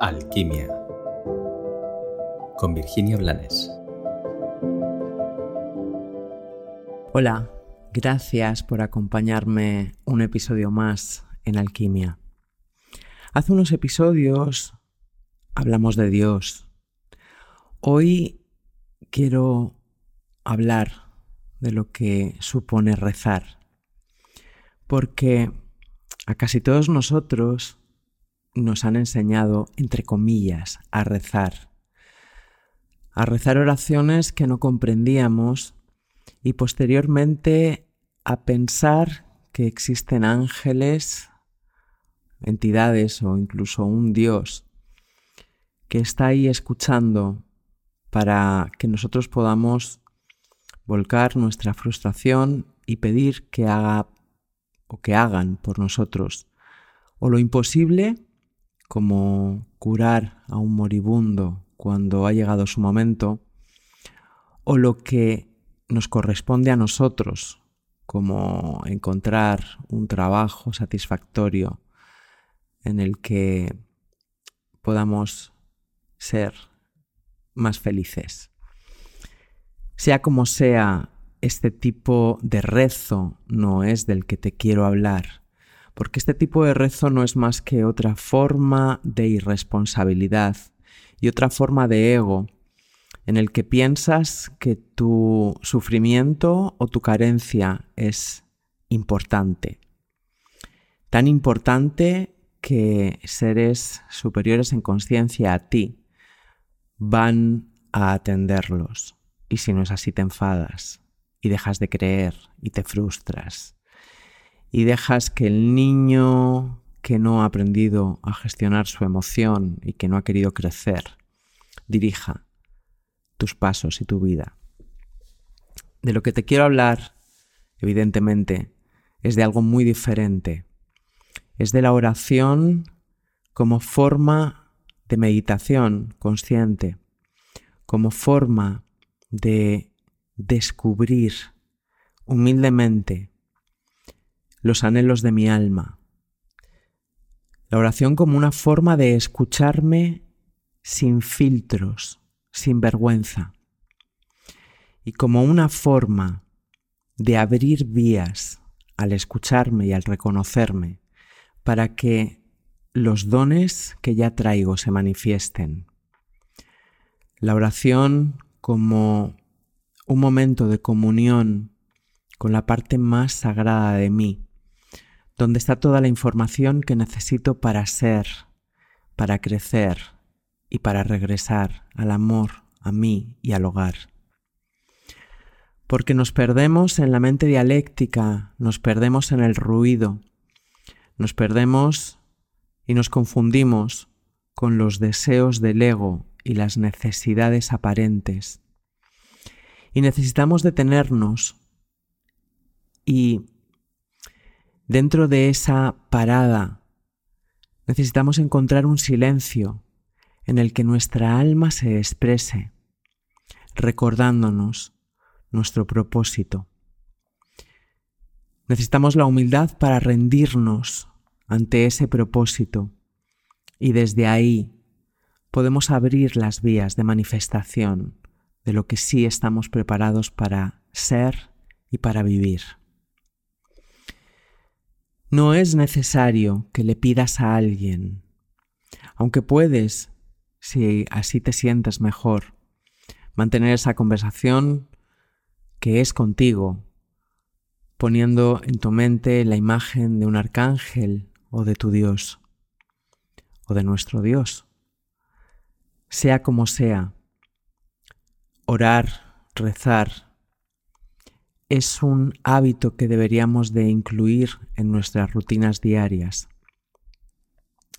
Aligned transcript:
Alquimia 0.00 0.68
con 2.56 2.72
Virginia 2.72 3.16
Blanes. 3.16 3.68
Hola, 7.12 7.50
gracias 7.92 8.62
por 8.62 8.80
acompañarme 8.80 9.96
un 10.04 10.22
episodio 10.22 10.70
más 10.70 11.26
en 11.44 11.58
Alquimia. 11.58 12.20
Hace 13.32 13.52
unos 13.52 13.72
episodios 13.72 14.74
hablamos 15.56 15.96
de 15.96 16.10
Dios. 16.10 16.68
Hoy 17.80 18.46
quiero 19.10 19.74
hablar 20.44 21.10
de 21.58 21.72
lo 21.72 21.90
que 21.90 22.36
supone 22.38 22.94
rezar, 22.94 23.58
porque 24.86 25.50
a 26.26 26.36
casi 26.36 26.60
todos 26.60 26.88
nosotros 26.88 27.78
nos 28.62 28.84
han 28.84 28.96
enseñado, 28.96 29.66
entre 29.76 30.02
comillas, 30.02 30.78
a 30.90 31.04
rezar. 31.04 31.70
A 33.12 33.24
rezar 33.24 33.58
oraciones 33.58 34.32
que 34.32 34.46
no 34.46 34.58
comprendíamos 34.58 35.74
y 36.42 36.52
posteriormente 36.54 37.88
a 38.24 38.44
pensar 38.44 39.26
que 39.52 39.66
existen 39.66 40.24
ángeles, 40.24 41.30
entidades 42.40 43.22
o 43.22 43.36
incluso 43.36 43.84
un 43.84 44.12
Dios 44.12 44.64
que 45.88 45.98
está 45.98 46.26
ahí 46.26 46.46
escuchando 46.46 47.42
para 48.10 48.70
que 48.78 48.88
nosotros 48.88 49.28
podamos 49.28 50.00
volcar 50.84 51.36
nuestra 51.36 51.74
frustración 51.74 52.66
y 52.86 52.96
pedir 52.96 53.48
que 53.50 53.66
haga 53.66 54.08
o 54.86 55.00
que 55.00 55.14
hagan 55.14 55.56
por 55.56 55.78
nosotros 55.78 56.46
o 57.18 57.28
lo 57.28 57.38
imposible 57.38 58.16
como 58.88 59.66
curar 59.78 60.42
a 60.48 60.56
un 60.56 60.74
moribundo 60.74 61.64
cuando 61.76 62.26
ha 62.26 62.32
llegado 62.32 62.66
su 62.66 62.80
momento, 62.80 63.40
o 64.64 64.76
lo 64.76 64.98
que 64.98 65.48
nos 65.88 66.08
corresponde 66.08 66.70
a 66.70 66.76
nosotros, 66.76 67.62
como 68.06 68.82
encontrar 68.86 69.64
un 69.88 70.08
trabajo 70.08 70.72
satisfactorio 70.72 71.80
en 72.82 72.98
el 72.98 73.18
que 73.18 73.76
podamos 74.82 75.52
ser 76.16 76.54
más 77.54 77.78
felices. 77.78 78.50
Sea 79.96 80.22
como 80.22 80.46
sea, 80.46 81.10
este 81.40 81.70
tipo 81.70 82.38
de 82.42 82.62
rezo 82.62 83.38
no 83.46 83.84
es 83.84 84.06
del 84.06 84.26
que 84.26 84.36
te 84.36 84.52
quiero 84.52 84.86
hablar 84.86 85.42
porque 85.98 86.20
este 86.20 86.32
tipo 86.32 86.64
de 86.64 86.74
rezo 86.74 87.10
no 87.10 87.24
es 87.24 87.34
más 87.34 87.60
que 87.60 87.84
otra 87.84 88.14
forma 88.14 89.00
de 89.02 89.26
irresponsabilidad 89.26 90.56
y 91.20 91.26
otra 91.26 91.50
forma 91.50 91.88
de 91.88 92.14
ego 92.14 92.46
en 93.26 93.36
el 93.36 93.50
que 93.50 93.64
piensas 93.64 94.52
que 94.60 94.76
tu 94.76 95.58
sufrimiento 95.60 96.76
o 96.78 96.86
tu 96.86 97.00
carencia 97.00 97.86
es 97.96 98.44
importante. 98.88 99.80
Tan 101.10 101.26
importante 101.26 102.32
que 102.60 103.18
seres 103.24 104.02
superiores 104.08 104.72
en 104.72 104.82
conciencia 104.82 105.52
a 105.52 105.68
ti 105.68 106.04
van 106.96 107.72
a 107.90 108.12
atenderlos. 108.12 109.16
Y 109.48 109.56
si 109.56 109.72
no 109.72 109.82
es 109.82 109.90
así, 109.90 110.12
te 110.12 110.22
enfadas 110.22 111.00
y 111.40 111.48
dejas 111.48 111.80
de 111.80 111.88
creer 111.88 112.36
y 112.62 112.70
te 112.70 112.84
frustras 112.84 113.77
y 114.70 114.84
dejas 114.84 115.30
que 115.30 115.46
el 115.46 115.74
niño 115.74 116.82
que 117.02 117.18
no 117.18 117.42
ha 117.42 117.46
aprendido 117.46 118.18
a 118.22 118.34
gestionar 118.34 118.86
su 118.86 119.04
emoción 119.04 119.78
y 119.82 119.94
que 119.94 120.08
no 120.08 120.16
ha 120.16 120.24
querido 120.24 120.52
crecer 120.52 121.18
dirija 121.88 122.44
tus 123.36 123.54
pasos 123.54 124.00
y 124.00 124.04
tu 124.04 124.20
vida. 124.20 124.56
De 126.02 126.12
lo 126.12 126.22
que 126.22 126.32
te 126.32 126.44
quiero 126.44 126.64
hablar, 126.64 127.16
evidentemente, 127.78 128.70
es 129.22 129.34
de 129.34 129.42
algo 129.42 129.62
muy 129.62 129.82
diferente. 129.84 130.64
Es 131.56 131.72
de 131.72 131.82
la 131.82 131.92
oración 131.92 132.84
como 133.52 133.80
forma 133.80 134.72
de 135.08 135.16
meditación 135.16 136.14
consciente, 136.18 136.98
como 137.86 138.10
forma 138.10 138.84
de 139.30 139.90
descubrir 140.36 141.32
humildemente 142.26 143.27
los 144.62 144.84
anhelos 144.84 145.22
de 145.22 145.32
mi 145.32 145.48
alma. 145.48 145.98
La 147.68 147.78
oración 147.78 148.16
como 148.16 148.36
una 148.36 148.52
forma 148.52 148.96
de 148.96 149.14
escucharme 149.14 150.22
sin 150.82 151.20
filtros, 151.20 152.20
sin 152.50 152.80
vergüenza. 152.80 153.52
Y 155.04 155.12
como 155.12 155.42
una 155.42 155.68
forma 155.68 156.44
de 157.16 157.36
abrir 157.36 157.84
vías 157.84 158.62
al 158.96 159.12
escucharme 159.12 159.86
y 159.86 159.92
al 159.92 160.02
reconocerme 160.02 161.00
para 161.62 161.94
que 161.94 162.42
los 162.94 163.28
dones 163.28 163.96
que 164.00 164.14
ya 164.14 164.34
traigo 164.34 164.76
se 164.76 164.90
manifiesten. 164.90 165.86
La 167.38 167.54
oración 167.54 168.42
como 168.60 169.36
un 170.06 170.20
momento 170.20 170.68
de 170.68 170.80
comunión 170.80 171.76
con 172.38 172.52
la 172.52 172.66
parte 172.66 172.98
más 172.98 173.32
sagrada 173.32 173.94
de 173.94 174.10
mí, 174.10 174.47
donde 175.38 175.58
está 175.58 175.76
toda 175.76 176.00
la 176.00 176.08
información 176.08 176.80
que 176.82 176.96
necesito 176.96 177.60
para 177.60 177.86
ser, 177.86 178.26
para 179.14 179.38
crecer 179.38 179.98
y 180.68 180.80
para 180.80 181.04
regresar 181.04 181.86
al 181.94 182.10
amor, 182.10 182.64
a 182.80 182.90
mí 182.90 183.38
y 183.40 183.52
al 183.52 183.64
hogar. 183.64 183.94
Porque 185.86 186.12
nos 186.12 186.32
perdemos 186.32 186.98
en 186.98 187.12
la 187.12 187.20
mente 187.20 187.46
dialéctica, 187.46 188.52
nos 188.58 188.80
perdemos 188.80 189.32
en 189.32 189.40
el 189.40 189.54
ruido, 189.54 190.20
nos 191.16 191.34
perdemos 191.34 192.18
y 192.86 192.94
nos 192.94 193.08
confundimos 193.08 194.08
con 194.54 194.76
los 194.76 194.98
deseos 194.98 195.60
del 195.60 195.80
ego 195.80 196.26
y 196.42 196.54
las 196.54 196.76
necesidades 196.76 197.72
aparentes. 197.72 198.60
Y 199.94 200.00
necesitamos 200.00 200.62
detenernos 200.62 201.56
y 203.04 203.46
Dentro 204.88 205.28
de 205.28 205.50
esa 205.50 205.96
parada 206.08 206.80
necesitamos 207.86 208.38
encontrar 208.38 208.86
un 208.86 208.96
silencio 208.96 209.84
en 210.46 210.56
el 210.56 210.72
que 210.72 210.82
nuestra 210.82 211.38
alma 211.38 211.70
se 211.70 211.98
exprese, 211.98 212.72
recordándonos 213.74 214.94
nuestro 215.50 215.86
propósito. 215.86 216.68
Necesitamos 218.66 219.14
la 219.14 219.26
humildad 219.26 219.76
para 219.76 220.00
rendirnos 220.00 221.08
ante 221.46 221.84
ese 221.84 222.08
propósito 222.08 222.90
y 223.78 223.92
desde 223.92 224.26
ahí 224.26 224.72
podemos 225.50 225.90
abrir 225.90 226.34
las 226.34 226.62
vías 226.62 226.96
de 226.96 227.04
manifestación 227.04 228.16
de 228.64 228.72
lo 228.72 228.86
que 228.86 228.96
sí 228.96 229.26
estamos 229.26 229.68
preparados 229.68 230.30
para 230.30 230.80
ser 230.92 231.50
y 231.90 231.98
para 231.98 232.22
vivir. 232.22 232.62
No 235.30 235.52
es 235.52 235.74
necesario 235.74 236.68
que 236.72 236.84
le 236.84 236.96
pidas 236.96 237.40
a 237.40 237.54
alguien, 237.54 238.22
aunque 239.14 239.42
puedes, 239.42 240.10
si 240.58 241.04
así 241.10 241.40
te 241.40 241.52
sientes 241.52 242.00
mejor, 242.00 242.54
mantener 243.34 243.74
esa 243.74 243.94
conversación 243.94 244.88
que 245.80 246.00
es 246.00 246.14
contigo, 246.14 246.82
poniendo 247.98 248.62
en 248.64 248.78
tu 248.78 248.90
mente 248.90 249.44
la 249.44 249.56
imagen 249.56 250.18
de 250.18 250.24
un 250.24 250.34
arcángel 250.34 251.28
o 251.50 251.64
de 251.64 251.74
tu 251.74 251.90
Dios, 251.90 252.40
o 253.66 253.74
de 253.74 253.84
nuestro 253.84 254.22
Dios. 254.22 254.66
Sea 256.08 256.42
como 256.42 256.66
sea, 256.66 257.12
orar, 258.64 259.44
rezar, 259.54 260.27
es 261.68 262.02
un 262.02 262.32
hábito 262.44 262.96
que 262.96 263.08
deberíamos 263.08 263.72
de 263.72 263.88
incluir 263.88 264.50
en 264.76 264.90
nuestras 264.90 265.32
rutinas 265.32 265.80
diarias. 265.80 266.48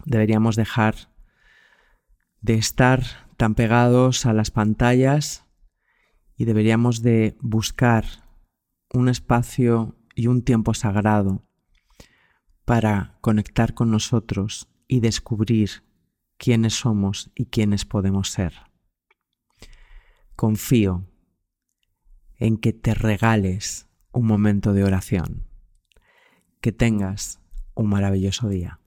Deberíamos 0.06 0.56
dejar 0.56 1.13
de 2.42 2.56
estar 2.56 3.04
tan 3.38 3.54
pegados 3.54 4.25
a 4.25 4.33
las 4.33 4.50
pantallas 4.50 5.45
y 6.36 6.45
deberíamos 6.45 7.01
de 7.01 7.38
buscar 7.42 8.06
un 8.94 9.07
espacio 9.07 9.95
y 10.15 10.27
un 10.27 10.42
tiempo 10.44 10.74
sagrado 10.74 11.45
para 12.65 13.18
conectar 13.22 13.74
con 13.74 13.92
nosotros 13.92 14.68
y 14.88 15.01
descubrir 15.01 15.83
quiénes 16.38 16.74
somos 16.74 17.31
y 17.36 17.45
quiénes 17.48 17.86
podemos 17.86 18.30
ser. 18.31 18.54
Confío 20.36 21.09
en 22.39 22.57
que 22.57 22.74
te 22.74 22.94
regales 22.94 23.88
un 24.12 24.25
momento 24.25 24.74
de 24.74 24.83
oración. 24.83 25.45
Que 26.62 26.71
tengas 26.71 27.39
un 27.75 27.89
maravilloso 27.89 28.50
día. 28.50 28.80